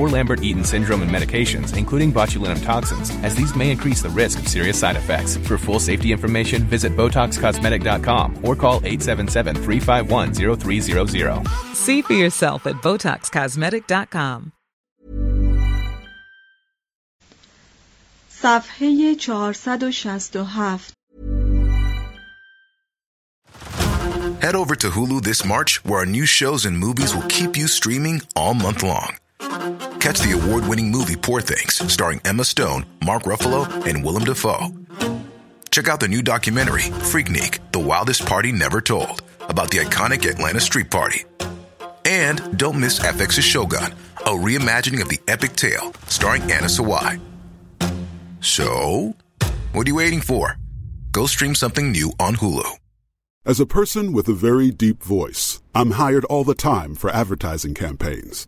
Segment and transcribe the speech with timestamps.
[0.00, 4.46] or Lambert-Eaton syndrome and medications, including botulinum toxins, as these may increase the risk of
[4.46, 5.36] serious side effects.
[5.36, 11.74] For full safety information, visit BotoxCosmetic.com or call 877-351-0300.
[11.74, 14.52] See for yourself at BotoxCosmetic.com.
[18.42, 20.96] صفحه 467
[24.42, 27.66] Head over to Hulu this March, where our new shows and movies will keep you
[27.66, 29.16] streaming all month long.
[30.01, 34.75] Catch the award winning movie Poor Things, starring Emma Stone, Mark Ruffalo, and Willem Dafoe.
[35.69, 36.81] Check out the new documentary,
[37.11, 41.25] Freaknik The Wildest Party Never Told, about the iconic Atlanta Street Party.
[42.03, 47.21] And don't miss FX's Shogun, a reimagining of the epic tale, starring Anna Sawai.
[48.39, 49.15] So,
[49.71, 50.57] what are you waiting for?
[51.11, 52.67] Go stream something new on Hulu.
[53.45, 57.75] As a person with a very deep voice, I'm hired all the time for advertising
[57.75, 58.47] campaigns.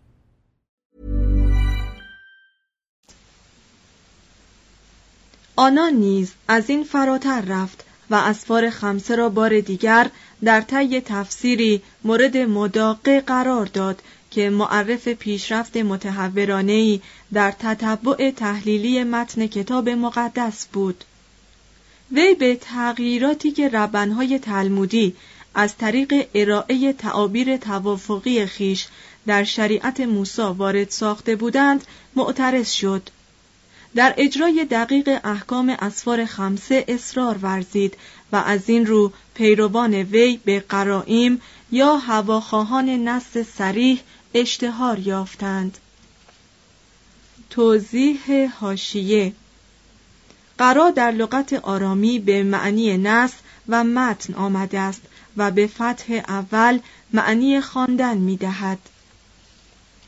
[5.61, 10.09] آنان نیز از این فراتر رفت و اسفار خمسه را بار دیگر
[10.43, 14.01] در طی تفسیری مورد مداقه قرار داد
[14.31, 17.01] که معرف پیشرفت متحورانه‌ای
[17.33, 21.03] در تتبع تحلیلی متن کتاب مقدس بود.
[22.11, 25.15] وی به تغییراتی که ربنهای تلمودی
[25.55, 28.87] از طریق ارائه تعابیر توافقی خیش
[29.27, 31.85] در شریعت موسی وارد ساخته بودند
[32.15, 33.09] معترض شد.
[33.95, 37.97] در اجرای دقیق احکام اسفار خمسه اصرار ورزید
[38.31, 41.41] و از این رو پیروان وی به قرائیم
[41.71, 43.99] یا هواخواهان نص سریح
[44.33, 45.77] اشتهار یافتند.
[47.49, 49.33] توضیح هاشیه
[50.57, 53.31] قرا در لغت آرامی به معنی نص
[53.69, 55.01] و متن آمده است
[55.37, 56.79] و به فتح اول
[57.13, 58.79] معنی خواندن می دهد.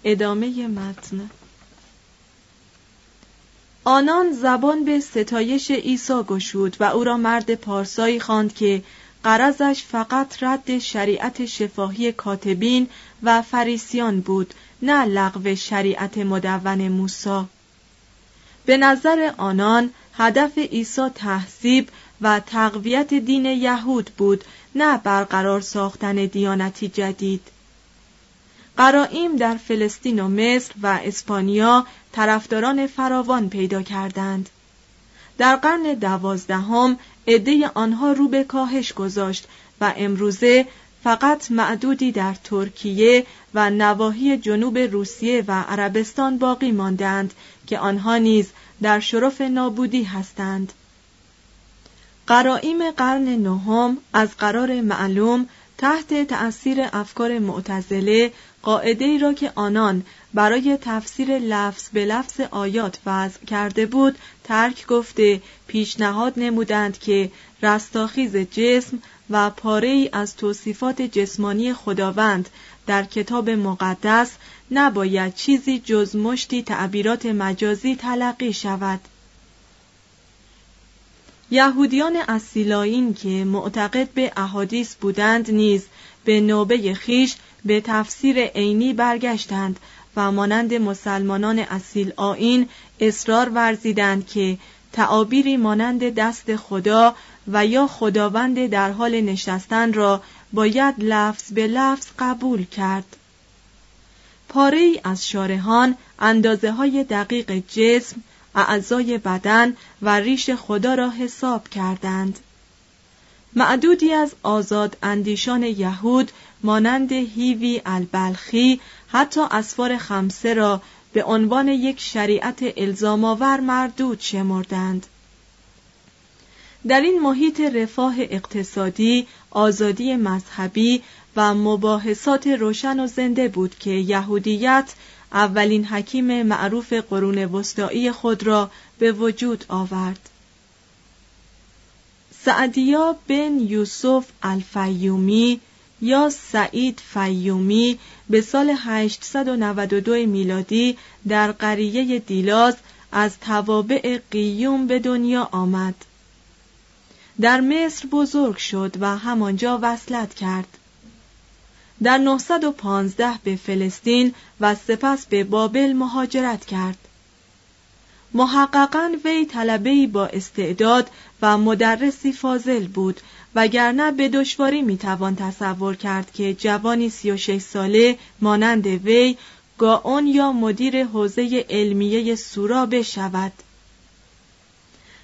[0.03, 1.29] ادامه متن.
[3.85, 8.83] آنان زبان به ستایش عیسی گشود و او را مرد پارسایی خواند که
[9.23, 12.87] قرضش فقط رد شریعت شفاهی کاتبین
[13.23, 17.41] و فریسیان بود نه لغو شریعت مدون موسی.
[18.65, 21.89] به نظر آنان هدف عیسی تحصیب
[22.21, 24.43] و تقویت دین یهود بود
[24.75, 27.41] نه برقرار ساختن دیانتی جدید.
[28.77, 34.49] قرائیم در فلسطین و مصر و اسپانیا طرفداران فراوان پیدا کردند.
[35.37, 36.97] در قرن دوازدهم
[37.27, 39.47] عده آنها رو به کاهش گذاشت
[39.81, 40.67] و امروزه
[41.03, 47.33] فقط معدودی در ترکیه و نواحی جنوب روسیه و عربستان باقی ماندند
[47.67, 48.49] که آنها نیز
[48.81, 50.73] در شرف نابودی هستند.
[52.27, 55.47] قرائیم قرن نهم از قرار معلوم
[55.83, 58.31] تحت تأثیر افکار معتزله
[58.61, 64.87] قاعده ای را که آنان برای تفسیر لفظ به لفظ آیات وضع کرده بود ترک
[64.87, 67.31] گفته پیشنهاد نمودند که
[67.63, 68.99] رستاخیز جسم
[69.29, 72.49] و پاره ای از توصیفات جسمانی خداوند
[72.87, 74.31] در کتاب مقدس
[74.71, 78.99] نباید چیزی جز مشتی تعبیرات مجازی تلقی شود.
[81.53, 85.85] یهودیان اصیلایین که معتقد به احادیث بودند نیز
[86.25, 87.35] به نوبه خیش
[87.65, 89.79] به تفسیر عینی برگشتند
[90.15, 92.69] و مانند مسلمانان اصیل آین
[92.99, 94.57] اصرار ورزیدند که
[94.93, 97.15] تعابیری مانند دست خدا
[97.47, 100.21] و یا خداوند در حال نشستن را
[100.53, 103.15] باید لفظ به لفظ قبول کرد.
[104.49, 108.21] پاره از شارهان اندازه های دقیق جسم
[108.55, 112.39] اعضای بدن و ریش خدا را حساب کردند.
[113.55, 116.31] معدودی از آزاد اندیشان یهود
[116.63, 120.81] مانند هیوی البلخی حتی اسفار خمسه را
[121.13, 125.07] به عنوان یک شریعت الزامآور مردود شمردند.
[126.87, 131.03] در این محیط رفاه اقتصادی، آزادی مذهبی
[131.35, 134.93] و مباحثات روشن و زنده بود که یهودیت
[135.33, 140.29] اولین حکیم معروف قرون وسطایی خود را به وجود آورد.
[142.45, 145.59] سعدیا بن یوسف الفیومی
[146.01, 147.99] یا سعید فیومی
[148.29, 150.97] به سال 892 میلادی
[151.27, 152.75] در قریه دیلاز
[153.11, 155.95] از توابع قیوم به دنیا آمد.
[157.41, 160.77] در مصر بزرگ شد و همانجا وصلت کرد.
[162.03, 166.97] در 915 به فلسطین و سپس به بابل مهاجرت کرد.
[168.33, 171.09] محققا وی طلبهای با استعداد
[171.41, 173.21] و مدرسی فاضل بود
[173.55, 179.37] وگرنه به دشواری می‌توان تصور کرد که جوانی 36 ساله مانند وی
[179.77, 183.51] گاون یا مدیر حوزه علمیه سورا بشود.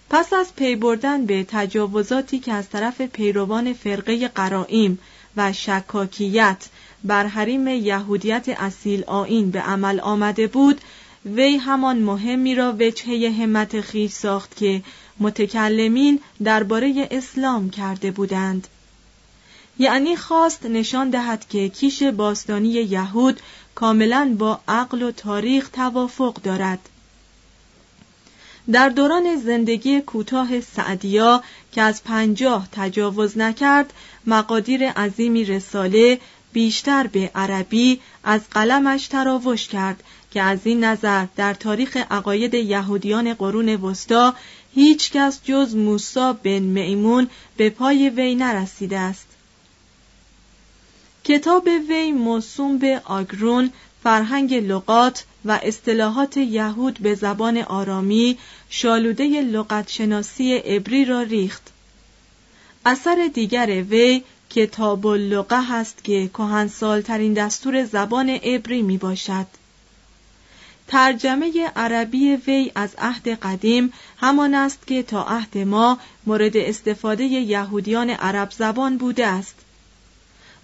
[0.09, 4.99] پس از پی بردن به تجاوزاتی که از طرف پیروان فرقه قرائیم
[5.37, 6.65] و شکاکیت
[7.03, 10.81] بر حریم یهودیت اصیل آین به عمل آمده بود
[11.25, 14.83] وی همان مهمی را وجهه همت خیش ساخت که
[15.19, 18.67] متکلمین درباره اسلام کرده بودند.
[19.79, 23.39] یعنی خواست نشان دهد که کیش باستانی یهود
[23.75, 26.79] کاملا با عقل و تاریخ توافق دارد.
[28.71, 33.93] در دوران زندگی کوتاه سعدیا که از پنجاه تجاوز نکرد
[34.27, 36.19] مقادیر عظیمی رساله
[36.53, 43.33] بیشتر به عربی از قلمش تراوش کرد که از این نظر در تاریخ عقاید یهودیان
[43.33, 44.35] قرون وسطا
[44.73, 49.27] هیچ کس جز موسا بن میمون به پای وی نرسیده است.
[51.23, 53.71] کتاب وی موسوم به آگرون
[54.03, 58.38] فرهنگ لغات و اصطلاحات یهود به زبان آرامی
[58.70, 61.72] شالوده لغت شناسی عبری را ریخت.
[62.86, 66.29] اثر دیگر وی کتاب اللغه هست که
[67.06, 69.48] ترین دستور زبان عبری می باشد
[70.88, 78.10] ترجمه عربی وی از عهد قدیم همان است که تا عهد ما مورد استفاده یهودیان
[78.10, 79.56] عرب زبان بوده است.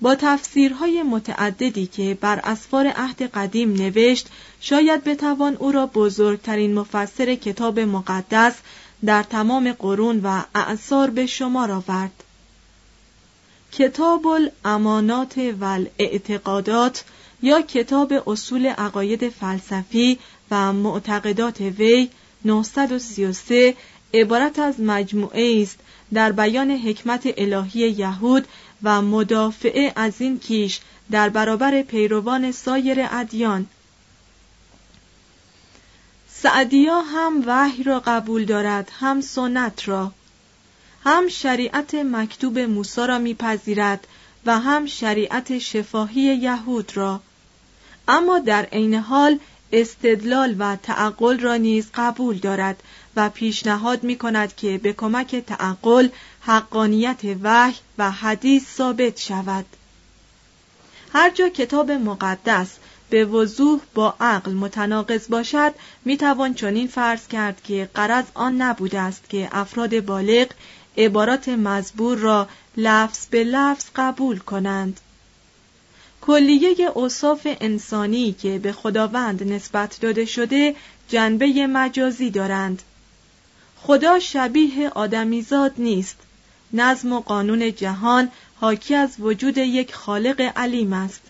[0.01, 4.27] با تفسیرهای متعددی که بر اسفار عهد قدیم نوشت
[4.61, 8.53] شاید بتوان او را بزرگترین مفسر کتاب مقدس
[9.05, 12.23] در تمام قرون و اعثار به شمار آورد.
[13.71, 17.03] کتاب الامانات و الاعتقادات
[17.41, 20.19] یا کتاب اصول عقاید فلسفی
[20.51, 22.09] و معتقدات وی
[22.45, 23.75] 933
[24.15, 25.79] عبارت از مجموعه است
[26.13, 28.47] در بیان حکمت الهی یهود
[28.83, 30.79] و مدافعه از این کیش
[31.11, 33.67] در برابر پیروان سایر ادیان.
[36.29, 40.11] سعدیا هم وحی را قبول دارد هم سنت را.
[41.03, 44.07] هم شریعت مکتوب موسی را میپذیرد
[44.45, 47.21] و هم شریعت شفاهی یهود را.
[48.07, 49.39] اما در عین حال
[49.71, 52.83] استدلال و تعقل را نیز قبول دارد
[53.15, 56.09] و پیشنهاد می کند که به کمک تعقل
[56.41, 59.65] حقانیت وحی و حدیث ثابت شود.
[61.13, 62.77] هر جا کتاب مقدس
[63.09, 65.73] به وضوح با عقل متناقض باشد
[66.05, 70.47] می توان چنین فرض کرد که قرض آن نبوده است که افراد بالغ
[70.97, 74.99] عبارات مزبور را لفظ به لفظ قبول کنند.
[76.21, 80.75] کلیه اوصاف انسانی که به خداوند نسبت داده شده
[81.07, 82.81] جنبه مجازی دارند.
[83.85, 86.17] خدا شبیه آدمیزاد نیست.
[86.73, 91.21] نظم و قانون جهان حاکی از وجود یک خالق علیم است.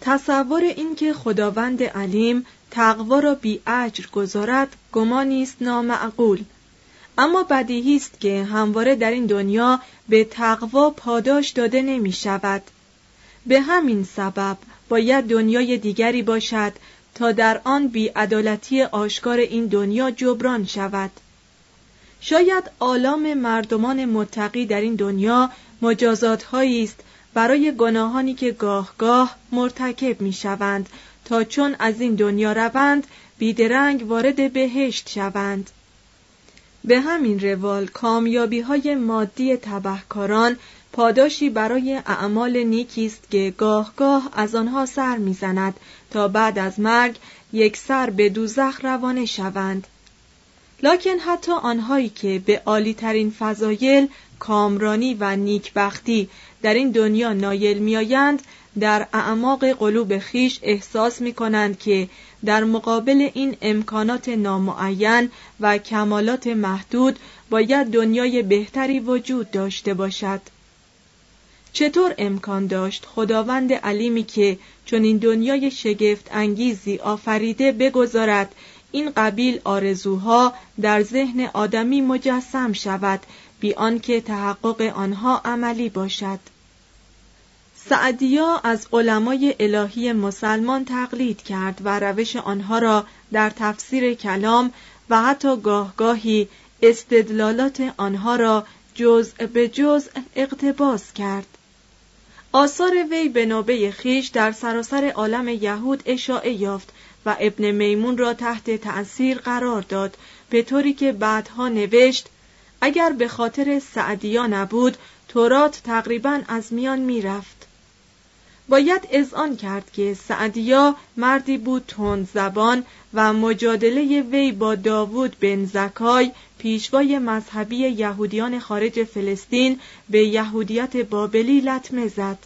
[0.00, 6.44] تصور اینکه خداوند علیم تقوا را بی اجر گذارد گمانی است نامعقول.
[7.18, 12.62] اما بدیهی است که همواره در این دنیا به تقوا پاداش داده نمی شود.
[13.46, 14.56] به همین سبب
[14.88, 16.72] باید دنیای دیگری باشد
[17.16, 21.10] تا در آن بیعدالتی آشکار این دنیا جبران شود.
[22.20, 25.50] شاید آلام مردمان متقی در این دنیا
[25.82, 27.00] مجازات است
[27.34, 30.88] برای گناهانی که گاه گاه مرتکب می شوند
[31.24, 33.06] تا چون از این دنیا روند
[33.38, 35.70] بیدرنگ وارد بهشت شوند.
[36.84, 40.56] به همین روال کامیابی های مادی تبهکاران
[40.96, 45.74] پاداشی برای اعمال نیکی است که گاه گاه از آنها سر می‌زند
[46.10, 47.16] تا بعد از مرگ
[47.52, 49.86] یک سر به دوزخ روانه شوند.
[50.82, 56.28] لکن حتی آنهایی که به عالی ترین فضایل کامرانی و نیکبختی
[56.62, 58.42] در این دنیا نایل میآیند
[58.80, 62.08] در اعماق قلوب خیش احساس می کنند که
[62.44, 67.18] در مقابل این امکانات نامعین و کمالات محدود
[67.50, 70.55] باید دنیای بهتری وجود داشته باشد.
[71.78, 78.54] چطور امکان داشت خداوند علیمی که چون این دنیای شگفت انگیزی آفریده بگذارد
[78.92, 83.20] این قبیل آرزوها در ذهن آدمی مجسم شود
[83.60, 86.38] بی آنکه تحقق آنها عملی باشد.
[87.88, 94.72] سعدیا از علمای الهی مسلمان تقلید کرد و روش آنها را در تفسیر کلام
[95.10, 96.48] و حتی گاهگاهی
[96.82, 101.46] استدلالات آنها را جزء به جزء اقتباس کرد.
[102.56, 106.88] آثار وی به نوبه خیش در سراسر عالم یهود اشاعه یافت
[107.26, 110.16] و ابن میمون را تحت تأثیر قرار داد
[110.50, 112.28] به طوری که بعدها نوشت
[112.80, 114.96] اگر به خاطر سعدیا نبود
[115.28, 117.66] تورات تقریبا از میان می‌رفت.
[118.68, 122.84] باید اذعان کرد که سعدیا مردی بود تند زبان
[123.14, 126.30] و مجادله وی با داوود بن زکای
[126.66, 129.80] پیشوای مذهبی یهودیان خارج فلسطین
[130.10, 132.38] به یهودیت بابلی لطمه زد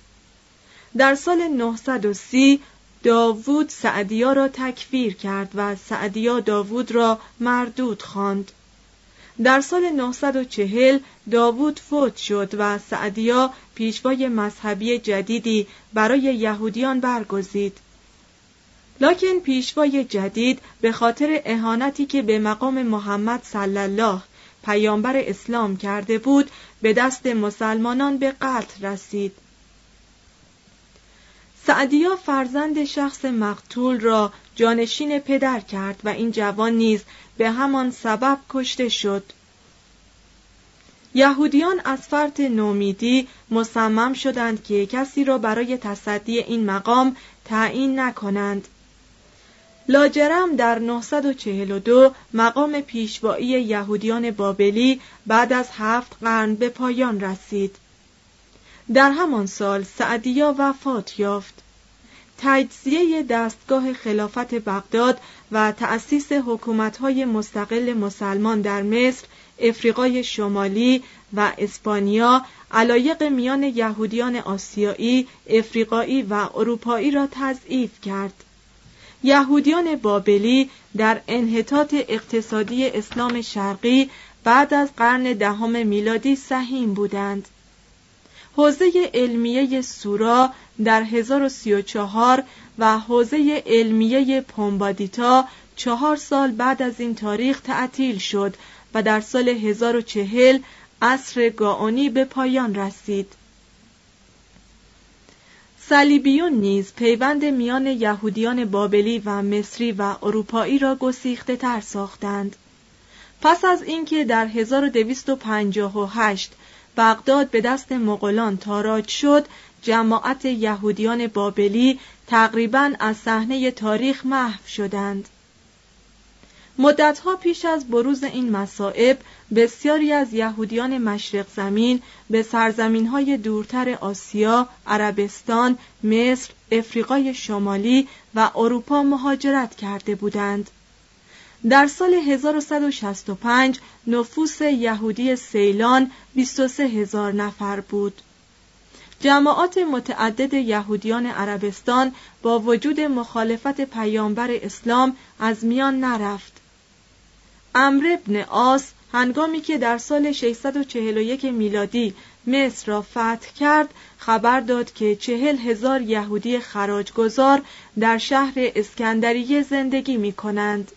[0.96, 2.60] در سال 930
[3.02, 8.52] داوود سعدیا را تکفیر کرد و سعدیا داوود را مردود خواند.
[9.42, 10.98] در سال 940
[11.30, 17.78] داوود فوت شد و سعدیا پیشوای مذهبی جدیدی برای یهودیان برگزید.
[19.00, 24.20] لکن پیشوای جدید به خاطر اهانتی که به مقام محمد صلی الله
[24.64, 26.50] پیامبر اسلام کرده بود
[26.82, 29.32] به دست مسلمانان به قتل رسید.
[31.66, 37.00] سعدیا فرزند شخص مقتول را جانشین پدر کرد و این جوان نیز
[37.36, 39.24] به همان سبب کشته شد
[41.14, 48.68] یهودیان از فرط نومیدی مصمم شدند که کسی را برای تصدی این مقام تعیین نکنند
[49.90, 57.76] لاجرم در 942 مقام پیشوایی یهودیان بابلی بعد از هفت قرن به پایان رسید
[58.94, 61.54] در همان سال سعدیا وفات یافت
[62.38, 65.20] تجزیه دستگاه خلافت بغداد
[65.52, 69.24] و تأسیس حکومت‌های مستقل مسلمان در مصر،
[69.58, 71.02] افریقای شمالی
[71.34, 72.42] و اسپانیا
[72.72, 78.44] علایق میان یهودیان آسیایی، افریقایی و اروپایی را تضعیف کرد.
[79.22, 84.10] یهودیان بابلی در انحطاط اقتصادی اسلام شرقی
[84.44, 87.48] بعد از قرن دهم میلادی سهیم بودند.
[88.56, 90.50] حوزه علمیه سورا
[90.84, 92.44] در 1034
[92.78, 95.44] و حوزه علمیه پومبادیتا
[95.76, 98.54] چهار سال بعد از این تاریخ تعطیل شد
[98.94, 100.58] و در سال 1040
[101.02, 103.32] عصر گاونی به پایان رسید.
[105.90, 112.56] صلیبیون نیز پیوند میان یهودیان بابلی و مصری و اروپایی را گسیخته تر ساختند.
[113.42, 116.52] پس از اینکه در 1258
[116.96, 119.46] بغداد به دست مغولان تاراج شد،
[119.82, 125.28] جماعت یهودیان بابلی تقریبا از صحنه تاریخ محو شدند.
[126.80, 129.18] مدتها پیش از بروز این مصائب
[129.54, 138.50] بسیاری از یهودیان مشرق زمین به سرزمین های دورتر آسیا، عربستان، مصر، افریقای شمالی و
[138.56, 140.70] اروپا مهاجرت کرده بودند.
[141.68, 148.22] در سال 1165 نفوس یهودی سیلان 23 هزار نفر بود.
[149.20, 156.59] جماعات متعدد یهودیان عربستان با وجود مخالفت پیامبر اسلام از میان نرفت.
[157.74, 162.14] امر ابن آس هنگامی که در سال 641 میلادی
[162.46, 167.62] مصر را فتح کرد خبر داد که چهل هزار یهودی خراجگذار
[167.98, 170.92] در شهر اسکندریه زندگی می کنند.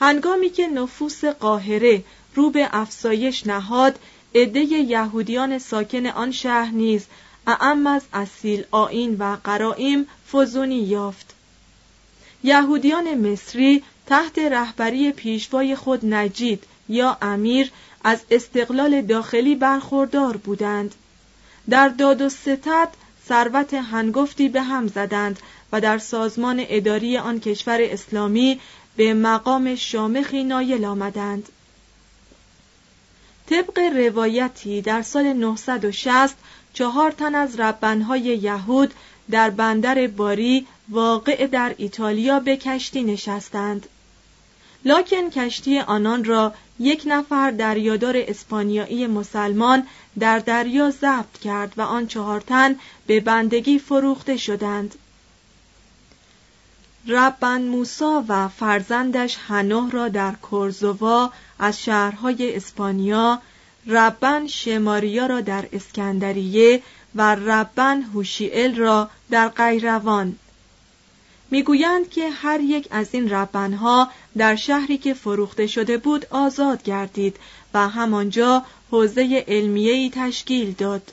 [0.00, 3.98] هنگامی که نفوس قاهره رو به افسایش نهاد
[4.34, 7.06] عده یهودیان ساکن آن شهر نیز
[7.46, 11.34] اعم از اصیل آین و قرائم فزونی یافت
[12.44, 17.70] یهودیان مصری تحت رهبری پیشوای خود نجید یا امیر
[18.04, 20.94] از استقلال داخلی برخوردار بودند.
[21.68, 22.88] در داد و ستد
[23.28, 25.40] ثروت هنگفتی به هم زدند
[25.72, 28.60] و در سازمان اداری آن کشور اسلامی
[28.96, 31.48] به مقام شامخی نایل آمدند.
[33.46, 36.36] طبق روایتی در سال 960
[36.74, 38.94] چهار تن از ربنهای یهود
[39.30, 43.86] در بندر باری واقع در ایتالیا به کشتی نشستند.
[44.84, 49.86] لاکن کشتی آنان را یک نفر دریادار اسپانیایی مسلمان
[50.18, 54.94] در دریا ضبط کرد و آن چهار تن به بندگی فروخته شدند.
[57.06, 63.42] ربن موسا و فرزندش هنوه را در کورزوا از شهرهای اسپانیا
[63.86, 66.82] ربن شماریا را در اسکندریه
[67.14, 70.36] و ربن هوشیل را در قیروان
[71.50, 77.36] می‌گویند که هر یک از این ربنها در شهری که فروخته شده بود آزاد گردید
[77.74, 81.12] و همانجا حوزه علمیه‌ای تشکیل داد.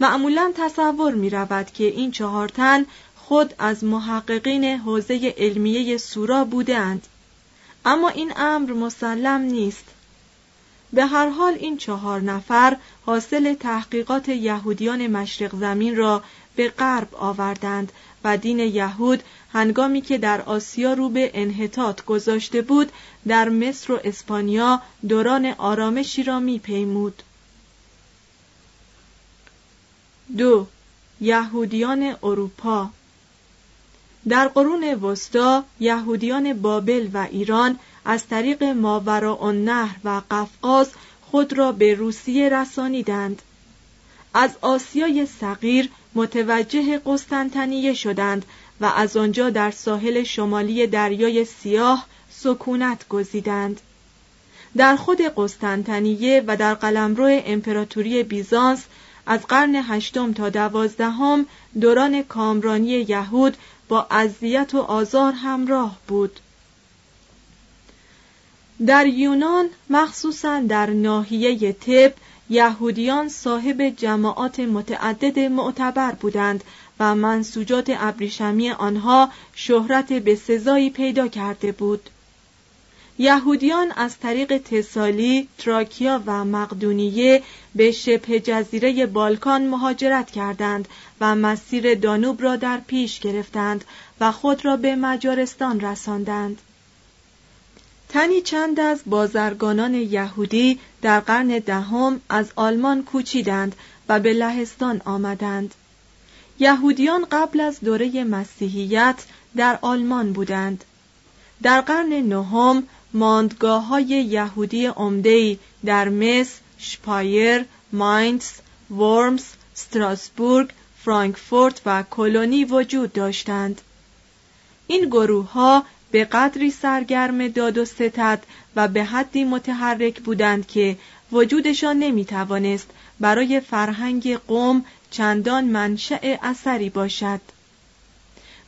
[0.00, 7.06] معمولا تصور می رود که این چهار تن خود از محققین حوزه علمیه سورا بودند
[7.84, 9.84] اما این امر مسلم نیست.
[10.94, 12.76] به هر حال این چهار نفر
[13.06, 16.22] حاصل تحقیقات یهودیان مشرق زمین را
[16.56, 17.92] به غرب آوردند
[18.24, 22.92] و دین یهود هنگامی که در آسیا رو به انحطاط گذاشته بود
[23.26, 27.22] در مصر و اسپانیا دوران آرامشی را میپیمود.
[30.38, 30.66] دو
[31.20, 32.90] یهودیان اروپا.
[34.28, 40.90] در قرون وسطا یهودیان بابل و ایران از طریق ماورا النهر و قفقاز
[41.22, 43.42] خود را به روسیه رسانیدند.
[44.34, 48.44] از آسیای صغیر متوجه قسطنطنیه شدند
[48.80, 53.80] و از آنجا در ساحل شمالی دریای سیاه سکونت گزیدند.
[54.76, 58.84] در خود قسطنطنیه و در قلمرو امپراتوری بیزانس
[59.26, 61.46] از قرن هشتم تا دوازدهم
[61.80, 63.56] دوران کامرانی یهود
[63.88, 66.40] با اذیت و آزار همراه بود.
[68.86, 72.12] در یونان مخصوصا در ناحیه تب
[72.50, 76.64] یهودیان صاحب جماعات متعدد معتبر بودند
[77.00, 82.10] و منسوجات ابریشمی آنها شهرت به سزایی پیدا کرده بود
[83.18, 87.42] یهودیان از طریق تسالی، تراکیا و مقدونیه
[87.74, 90.88] به شبه جزیره بالکان مهاجرت کردند
[91.20, 93.84] و مسیر دانوب را در پیش گرفتند
[94.20, 96.60] و خود را به مجارستان رساندند.
[98.14, 103.76] تنی چند از بازرگانان یهودی در قرن دهم از آلمان کوچیدند
[104.08, 105.74] و به لهستان آمدند.
[106.58, 109.16] یهودیان قبل از دوره مسیحیت
[109.56, 110.84] در آلمان بودند.
[111.62, 112.82] در قرن نهم
[113.14, 118.50] ماندگاه های یهودی عمده‌ای در مس، شپایر، ماینز،
[118.90, 119.44] ورمز،
[119.76, 120.70] استراسبورگ،
[121.04, 123.80] فرانکفورت و کلونی وجود داشتند.
[124.86, 128.42] این گروه ها به قدری سرگرم داد و ستد
[128.76, 130.96] و به حدی متحرک بودند که
[131.32, 137.40] وجودشان نمی توانست برای فرهنگ قوم چندان منشأ اثری باشد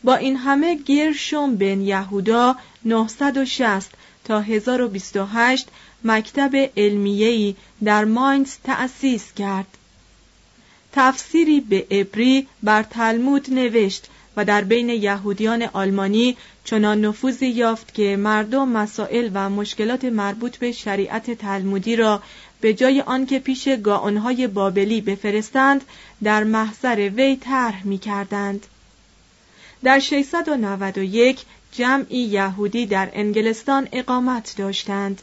[0.05, 3.91] با این همه گرشوم بن یهودا 960
[4.25, 5.69] تا 1028
[6.05, 7.55] مکتب علمیه‌ای
[7.85, 9.79] در ماینز تأسیس کرد.
[10.93, 14.07] تفسیری به عبری بر تلمود نوشت
[14.37, 20.73] و در بین یهودیان آلمانی چنان نفوذی یافت که مردم مسائل و مشکلات مربوط به
[20.73, 22.23] شریعت تلمودی را
[22.61, 25.85] به جای آنکه پیش گاونهای بابلی بفرستند
[26.23, 28.67] در محضر وی طرح می کردند.
[29.85, 31.41] در 691
[31.73, 35.23] جمعی یهودی در انگلستان اقامت داشتند.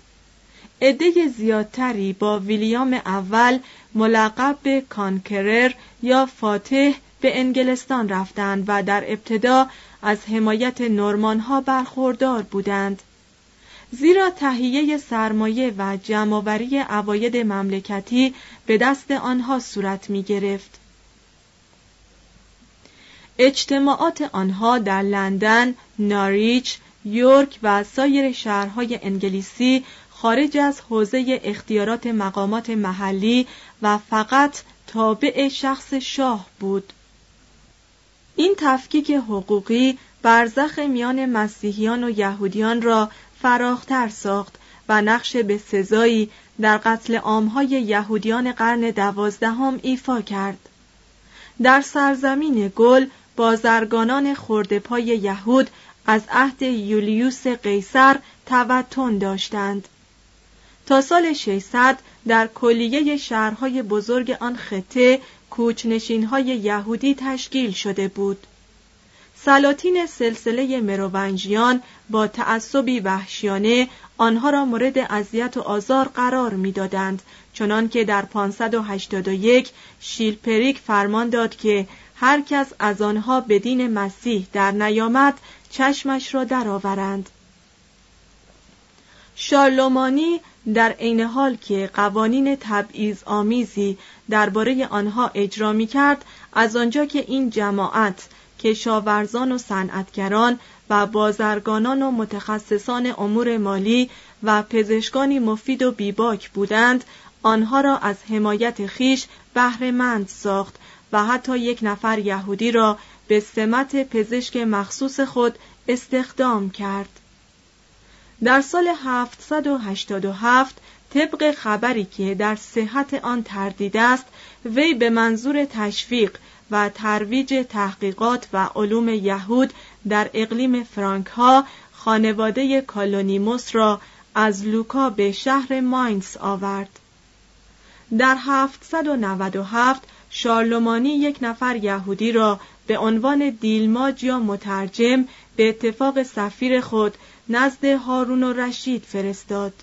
[0.82, 3.60] عده زیادتری با ویلیام اول
[3.96, 5.72] ملقب به کانکرر
[6.04, 6.92] یا فاتح
[7.24, 9.68] به انگلستان رفتند و در ابتدا
[10.02, 13.02] از حمایت نورمان ها برخوردار بودند.
[13.92, 18.34] زیرا تهیه سرمایه و جمعآوری عواید مملکتی
[18.66, 20.80] به دست آنها صورت می گرفت.
[23.38, 32.70] اجتماعات آنها در لندن، ناریچ، یورک و سایر شهرهای انگلیسی خارج از حوزه اختیارات مقامات
[32.70, 33.48] محلی
[33.82, 36.94] و فقط تابع شخص شاه بود.
[38.36, 43.10] این تفکیک حقوقی برزخ میان مسیحیان و یهودیان را
[43.42, 44.56] فراختر ساخت
[44.90, 46.30] و نقش به سزایی
[46.62, 50.70] در قتل عامهای یهودیان قرن دوازدهم ایفا کرد.
[51.62, 54.36] در سرزمین گل بازرگانان
[54.84, 55.70] پای یهود
[56.06, 59.88] از عهد یولیوس قیصر توتن داشتند.
[60.86, 65.22] تا سال 600 در کلیه شهرهای بزرگ آن خطه
[65.54, 68.48] کوچنشینهای یهودی تشکیل شده بود.
[69.36, 73.88] سلاطین سلسله مروونجیان با تعصبی وحشیانه
[74.18, 77.22] آنها را مورد اذیت و آزار قرار می‌دادند
[77.54, 84.72] چنانکه در 581 شیلپریک فرمان داد که هر کس از آنها به دین مسیح در
[84.72, 85.40] نیامد
[85.70, 87.30] چشمش را درآورند.
[89.36, 90.40] شارلومانی
[90.74, 93.98] در عین حال که قوانین تبعیض آمیزی
[94.30, 102.02] درباره آنها اجرا می کرد از آنجا که این جماعت کشاورزان و صنعتگران و بازرگانان
[102.02, 104.10] و متخصصان امور مالی
[104.44, 107.04] و پزشکانی مفید و بیباک بودند
[107.44, 110.76] آنها را از حمایت خیش بهرهمند ساخت
[111.12, 112.98] و حتی یک نفر یهودی را
[113.28, 117.20] به سمت پزشک مخصوص خود استخدام کرد.
[118.44, 120.76] در سال 787
[121.14, 124.26] طبق خبری که در صحت آن تردید است
[124.66, 126.38] وی به منظور تشویق
[126.72, 129.74] و ترویج تحقیقات و علوم یهود
[130.10, 134.02] در اقلیم فرانک ها خانواده کالونیموس را
[134.36, 137.00] از لوکا به شهر ماینس آورد.
[138.18, 146.82] در 797 شارلومانی یک نفر یهودی را به عنوان دیلماج یا مترجم به اتفاق سفیر
[146.82, 147.14] خود
[147.50, 149.74] نزد هارون الرشید فرستاد.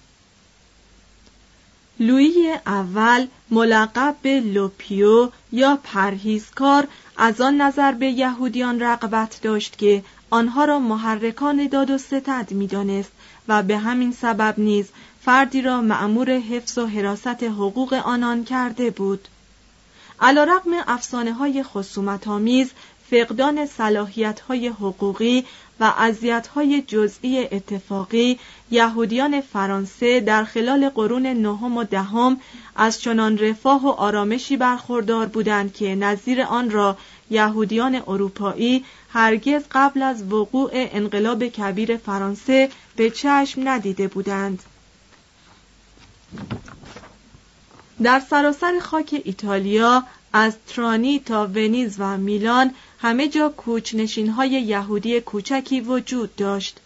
[2.01, 9.79] لویی اول ملقب به le Pieux یا پرهیزکار از آن نظر به یهودیان رغبت داشت
[9.79, 13.11] که آنها را محرکان داد و ستد می‌دانست
[13.49, 14.89] و به همین سبب نیز
[15.25, 19.29] فردی را معمور حفظ و حراست حقوق آنان کرده بود
[20.21, 22.71] علیرغم افسانه های خصومت آمیز
[23.11, 25.45] فقدان صلاحیت های حقوقی
[25.81, 25.93] و
[26.55, 28.39] های جزئی اتفاقی
[28.71, 32.41] یهودیان فرانسه در خلال قرون نهم و دهم
[32.77, 36.97] از چنان رفاه و آرامشی برخوردار بودند که نظیر آن را
[37.31, 44.63] یهودیان اروپایی هرگز قبل از وقوع انقلاب کبیر فرانسه به چشم ندیده بودند.
[48.03, 55.21] در سراسر خاک ایتالیا از ترانی تا ونیز و میلان همه جا کوچنشین های یهودی
[55.21, 56.81] کوچکی وجود داشت.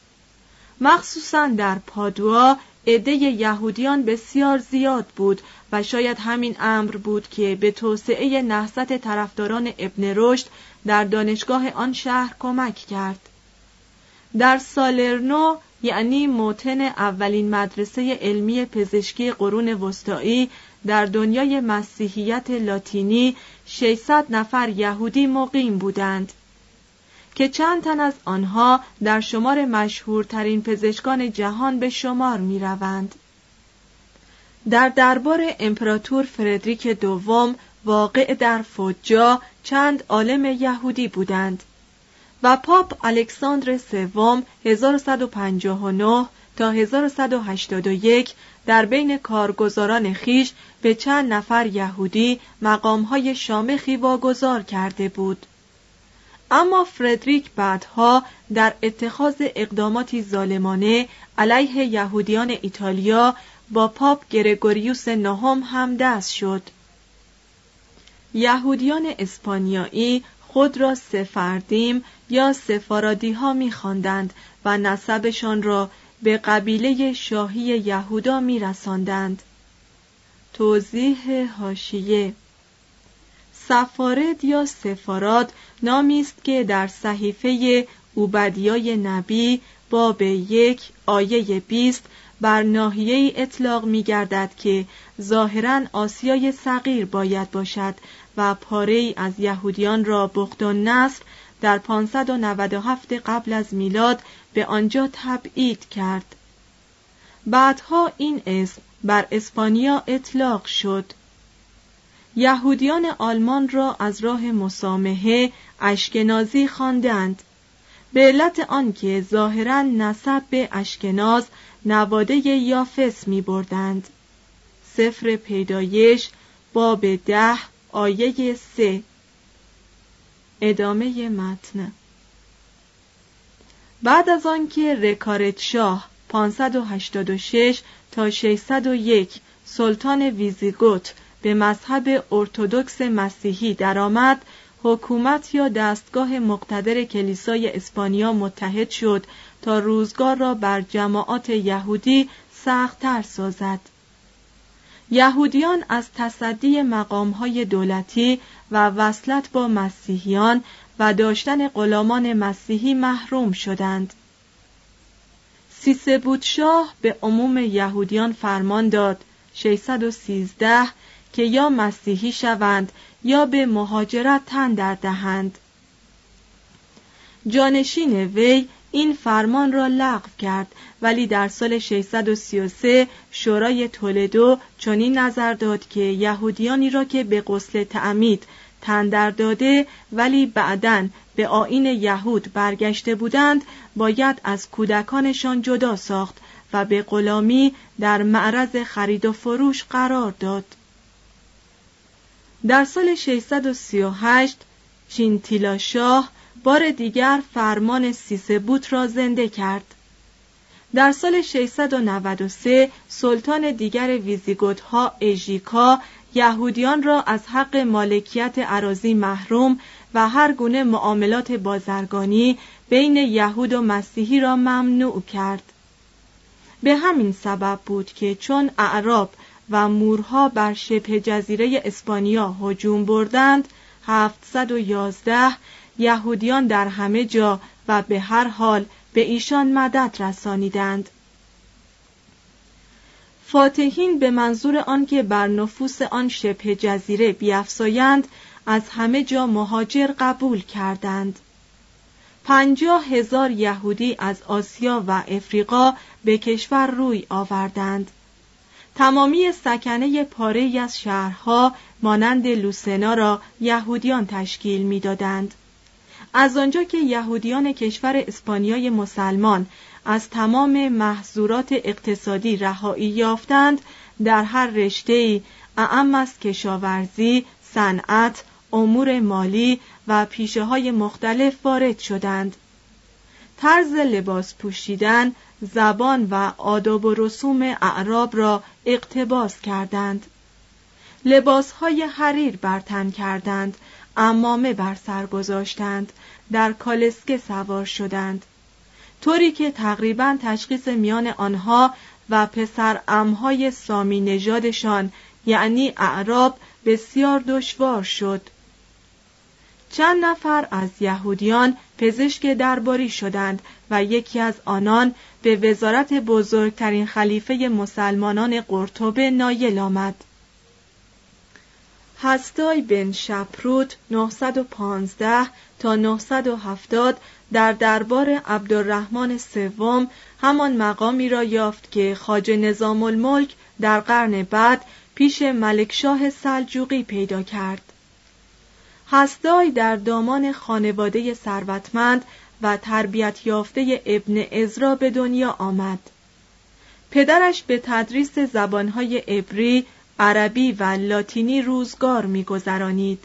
[0.80, 5.40] مخصوصا در پادوا عده یهودیان بسیار زیاد بود
[5.72, 10.46] و شاید همین امر بود که به توسعه نهضت طرفداران ابن رشد
[10.86, 13.28] در دانشگاه آن شهر کمک کرد.
[14.38, 20.50] در سالرنو یعنی موتن اولین مدرسه علمی پزشکی قرون وسطایی
[20.86, 26.32] در دنیای مسیحیت لاتینی 600 نفر یهودی مقیم بودند
[27.34, 33.14] که چند تن از آنها در شمار مشهورترین پزشکان جهان به شمار می روند.
[34.70, 41.62] در دربار امپراتور فردریک دوم واقع در فوجا چند عالم یهودی بودند
[42.44, 46.26] و پاپ الکساندر سوم 1159
[46.56, 48.34] تا 1181
[48.66, 50.52] در بین کارگزاران خیش
[50.82, 55.46] به چند نفر یهودی مقامهای شامخی واگذار کرده بود.
[56.50, 58.22] اما فردریک بعدها
[58.54, 63.34] در اتخاذ اقداماتی ظالمانه علیه یهودیان ایتالیا
[63.70, 66.62] با پاپ گرگوریوس نهم هم دست شد.
[68.34, 73.72] یهودیان اسپانیایی خود را سفردیم یا سفارادی ها می
[74.64, 75.90] و نسبشان را
[76.22, 79.42] به قبیله شاهی یهودا می رساندند.
[80.52, 82.32] توضیح هاشیه
[83.68, 92.04] سفارد یا سفاراد نامی است که در صحیفه اوبدیای نبی باب یک آیه بیست
[92.40, 94.86] بر ناحیه اطلاق می گردد که
[95.20, 97.94] ظاهرا آسیای صغیر باید باشد
[98.36, 101.22] و پاره از یهودیان را بخت و نصر
[101.60, 104.22] در 597 قبل از میلاد
[104.54, 106.34] به آنجا تبعید کرد.
[107.46, 111.12] بعدها این اسم بر اسپانیا اطلاق شد.
[112.36, 117.42] یهودیان آلمان را از راه مسامحه اشکنازی خواندند.
[118.12, 121.44] به علت آنکه ظاهرا نسب به اشکناز
[121.84, 124.08] نواده یافس می بردند.
[124.96, 126.28] سفر پیدایش
[126.72, 127.58] باب ده
[127.92, 129.02] آیه سه
[130.60, 131.92] ادامه متن
[134.02, 137.80] بعد از آنکه رکارت شاه 586
[138.12, 144.42] تا 601 سلطان ویزیگوت به مذهب ارتودکس مسیحی درآمد
[144.82, 149.26] حکومت یا دستگاه مقتدر کلیسای اسپانیا متحد شد
[149.64, 152.28] تا روزگار را بر جماعات یهودی
[152.64, 153.80] سختتر سازد.
[155.10, 160.64] یهودیان از تصدی مقامهای دولتی و وصلت با مسیحیان
[160.98, 164.12] و داشتن غلامان مسیحی محروم شدند.
[165.80, 169.24] سیسه شاه به عموم یهودیان فرمان داد
[169.54, 170.88] 613
[171.32, 172.92] که یا مسیحی شوند
[173.24, 175.58] یا به مهاجرت تن دهند.
[177.46, 185.52] جانشین وی این فرمان را لغو کرد ولی در سال 633 شورای تولدو چنین نظر
[185.52, 188.46] داد که یهودیانی را که به غسل تعمید
[188.80, 193.62] تندر داده ولی بعدا به آین یهود برگشته بودند
[193.96, 196.36] باید از کودکانشان جدا ساخت
[196.72, 200.64] و به غلامی در معرض خرید و فروش قرار داد.
[202.66, 204.56] در سال 638
[205.08, 206.30] چینتیلا شاه
[206.64, 209.94] بار دیگر فرمان سیسبوت را زنده کرد.
[210.94, 215.98] در سال 693 سلطان دیگر ویزیگوت ها اژیکا
[216.34, 219.80] یهودیان را از حق مالکیت عراضی محروم
[220.14, 225.62] و هر گونه معاملات بازرگانی بین یهود و مسیحی را ممنوع کرد.
[226.82, 229.30] به همین سبب بود که چون اعراب
[229.70, 233.68] و مورها بر شبه جزیره اسپانیا هجوم بردند
[234.06, 235.56] 711
[235.98, 241.08] یهودیان در همه جا و به هر حال به ایشان مدد رسانیدند.
[243.46, 248.28] فاتحین به منظور آنکه بر نفوس آن شبه جزیره بیافزایند
[248.66, 251.38] از همه جا مهاجر قبول کردند.
[252.44, 258.10] پنجاه هزار یهودی از آسیا و افریقا به کشور روی آوردند.
[258.94, 265.54] تمامی سکنه پاره از شهرها مانند لوسنا را یهودیان تشکیل می‌دادند.
[266.34, 269.66] از آنجا که یهودیان کشور اسپانیای مسلمان
[270.04, 273.80] از تمام محظورات اقتصادی رهایی یافتند
[274.24, 275.42] در هر رشته
[275.78, 277.44] اعم از کشاورزی،
[277.74, 282.56] صنعت، امور مالی و پیشه های مختلف وارد شدند.
[283.56, 285.32] طرز لباس پوشیدن،
[285.74, 290.26] زبان و آداب و رسوم اعراب را اقتباس کردند.
[291.24, 293.76] لباسهای حریر برتن کردند،
[294.16, 296.12] امامه بر سر گذاشتند،
[296.52, 298.44] در کالسکه سوار شدند.
[299.20, 301.94] طوری که تقریبا تشخیص میان آنها
[302.30, 305.12] و پسر امهای سامی نژادشان
[305.46, 308.40] یعنی اعراب بسیار دشوار شد
[309.90, 317.54] چند نفر از یهودیان پزشک درباری شدند و یکی از آنان به وزارت بزرگترین خلیفه
[317.54, 320.14] مسلمانان قرطبه نایل آمد
[322.22, 325.46] هستای بن شپروت 915
[325.78, 327.20] تا 970
[327.52, 330.10] در دربار عبدالرحمن سوم
[330.42, 337.42] همان مقامی را یافت که خاج نظام الملک در قرن بعد پیش ملکشاه سلجوقی پیدا
[337.42, 337.82] کرد.
[339.10, 342.24] هستای در دامان خانواده ثروتمند
[342.62, 345.98] و تربیت یافته ابن ازرا به دنیا آمد.
[347.10, 349.86] پدرش به تدریس زبانهای عبری،
[350.18, 353.24] عربی و لاتینی روزگار میگذرانید.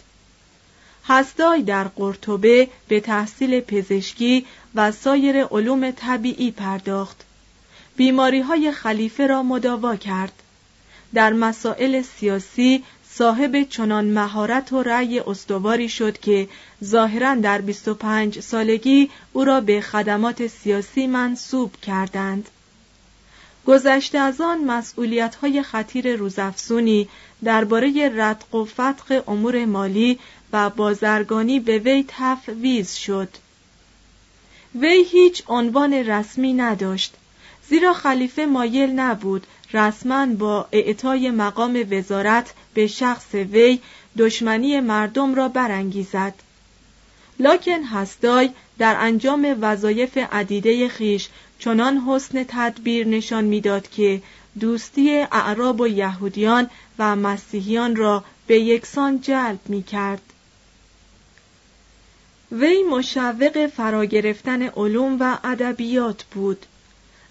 [1.05, 7.25] هستای در قرطبه به تحصیل پزشکی و سایر علوم طبیعی پرداخت.
[7.95, 10.33] بیماری های خلیفه را مداوا کرد.
[11.13, 16.47] در مسائل سیاسی صاحب چنان مهارت و رأی استواری شد که
[16.83, 22.49] ظاهرا در 25 سالگی او را به خدمات سیاسی منصوب کردند.
[23.69, 27.09] گذشته از آن مسئولیت های خطیر روزافزونی
[27.43, 30.19] درباره رتق و فتق امور مالی
[30.53, 33.29] و بازرگانی به وی تفویض شد.
[34.75, 37.13] وی هیچ عنوان رسمی نداشت
[37.69, 43.79] زیرا خلیفه مایل نبود رسما با اعطای مقام وزارت به شخص وی
[44.17, 46.33] دشمنی مردم را برانگیزد.
[47.39, 54.21] لاکن هستای در انجام وظایف عدیده خیش چنان حسن تدبیر نشان می‌داد که
[54.59, 56.69] دوستی اعراب و یهودیان
[56.99, 60.21] و مسیحیان را به یکسان جلب می کرد.
[62.51, 66.65] وی مشوق فرا گرفتن علوم و ادبیات بود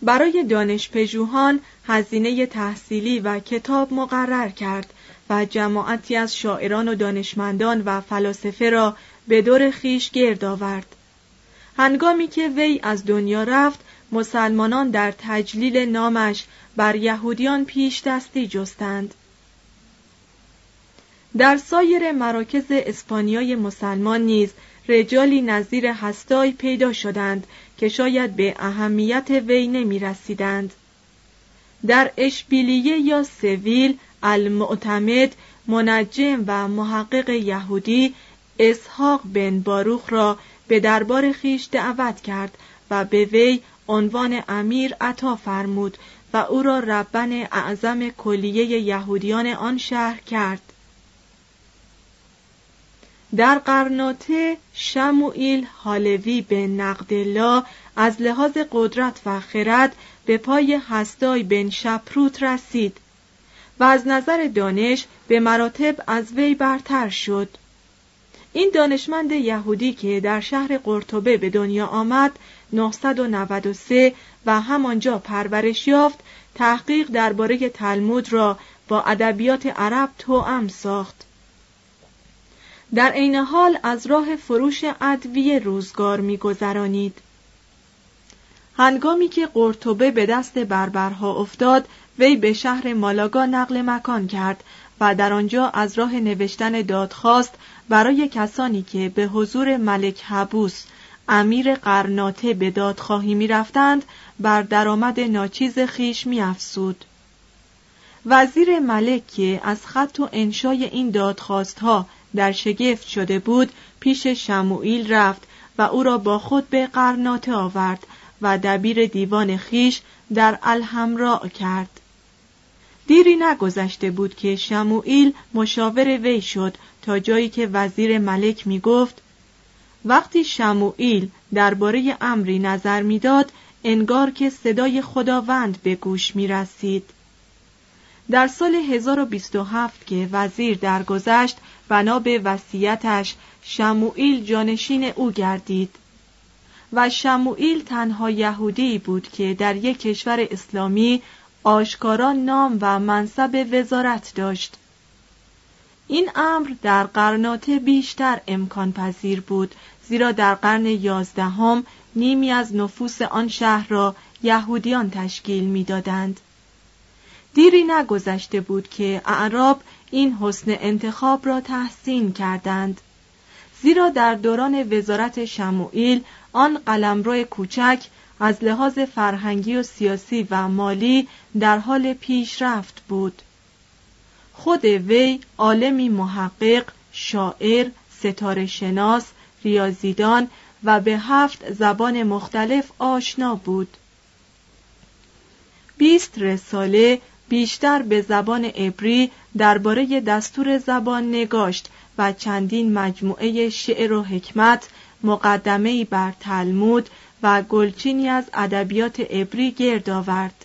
[0.03, 4.93] برای دانشپژوهان هزینه تحصیلی و کتاب مقرر کرد
[5.31, 8.97] و جماعتی از شاعران و دانشمندان و فلاسفه را
[9.29, 10.97] به دور خیش گرد آورد
[11.77, 13.81] هنگامی که وی از دنیا رفت
[14.13, 16.45] مسلمانان در تجلیل نامش
[16.77, 19.15] بر یهودیان پیش دستی جستند
[21.37, 24.51] در سایر مراکز اسپانیای مسلمان نیز
[24.89, 27.47] رجالی نظیر هستای پیدا شدند
[27.79, 30.73] که شاید به اهمیت وی نمی رسیدند.
[31.87, 35.35] در اشبیلیه یا سویل المعتمد
[35.67, 38.15] منجم و محقق یهودی
[38.59, 42.59] اسحاق بن باروخ را به دربار خیش دعوت کرد
[42.91, 45.99] و به وی عنوان امیر عطا فرمود
[46.33, 50.61] و او را ربن اعظم کلیه یهودیان آن شهر کرد.
[53.37, 57.63] در قرناطه شموئیل حالوی به نقدلا
[57.97, 59.97] از لحاظ قدرت و خرد
[60.27, 62.97] به پای هستای بن شپروت رسید
[63.81, 67.49] و از نظر دانش به مراتب از وی برتر شد.
[68.53, 72.39] این دانشمند یهودی که در شهر قرطبه به دنیا آمد
[72.73, 74.15] 993
[74.47, 76.19] و همانجا پرورش یافت
[76.55, 81.25] تحقیق درباره تلمود را با ادبیات عرب توأم ساخت.
[82.95, 87.19] در عین حال از راه فروش ادویه روزگار میگذرانید.
[88.77, 94.65] هنگامی که قرطبه به دست بربرها افتاد وی به شهر مالاگا نقل مکان کرد
[95.01, 97.55] و در آنجا از راه نوشتن دادخواست
[97.89, 100.85] برای کسانی که به حضور ملک حبوس
[101.29, 104.05] امیر قرناته به دادخواهی می رفتند
[104.41, 107.05] بر درآمد ناچیز خیش می افسود.
[108.27, 114.27] وزیر ملک که از خط و انشای این دادخواست ها در شگفت شده بود پیش
[114.27, 115.43] شموئیل رفت
[115.79, 118.07] و او را با خود به قرناته آورد
[118.43, 120.01] و دبیر دیوان خیش
[120.35, 122.01] در الحمراء کرد
[123.07, 129.23] دیری نگذشته بود که شموئیل مشاور وی شد تا جایی که وزیر ملک می گفت
[130.09, 133.53] وقتی شموئیل درباره امری نظر می‌داد
[133.85, 137.05] انگار که صدای خداوند به گوش می رسید.
[138.31, 141.57] در سال 1027 که وزیر درگذشت
[141.89, 145.91] بنا به وصیتش شموئیل جانشین او گردید
[146.93, 151.23] و شموئیل تنها یهودی بود که در یک کشور اسلامی
[151.63, 154.77] آشکارا نام و منصب وزارت داشت
[156.09, 159.75] این امر در قرناطه بیشتر امکان پذیر بود
[160.09, 166.41] زیرا در قرن یازدهم نیمی از نفوس آن شهر را یهودیان تشکیل می‌دادند.
[167.55, 173.01] دیری نگذشته بود که اعراب این حسن انتخاب را تحسین کردند
[173.83, 178.01] زیرا در دوران وزارت شموئیل آن قلمرو کوچک
[178.41, 181.29] از لحاظ فرهنگی و سیاسی و مالی
[181.61, 183.43] در حال پیشرفت بود
[184.53, 187.87] خود وی عالمی محقق شاعر
[188.19, 189.25] ستاره شناس
[189.65, 190.49] ریاضیدان
[190.85, 193.97] و به هفت زبان مختلف آشنا بود.
[195.99, 201.89] بیست رساله بیشتر به زبان عبری درباره دستور زبان نگاشت
[202.19, 204.89] و چندین مجموعه شعر و حکمت
[205.23, 207.11] مقدمه بر تلمود
[207.43, 210.65] و گلچینی از ادبیات عبری گرد آورد.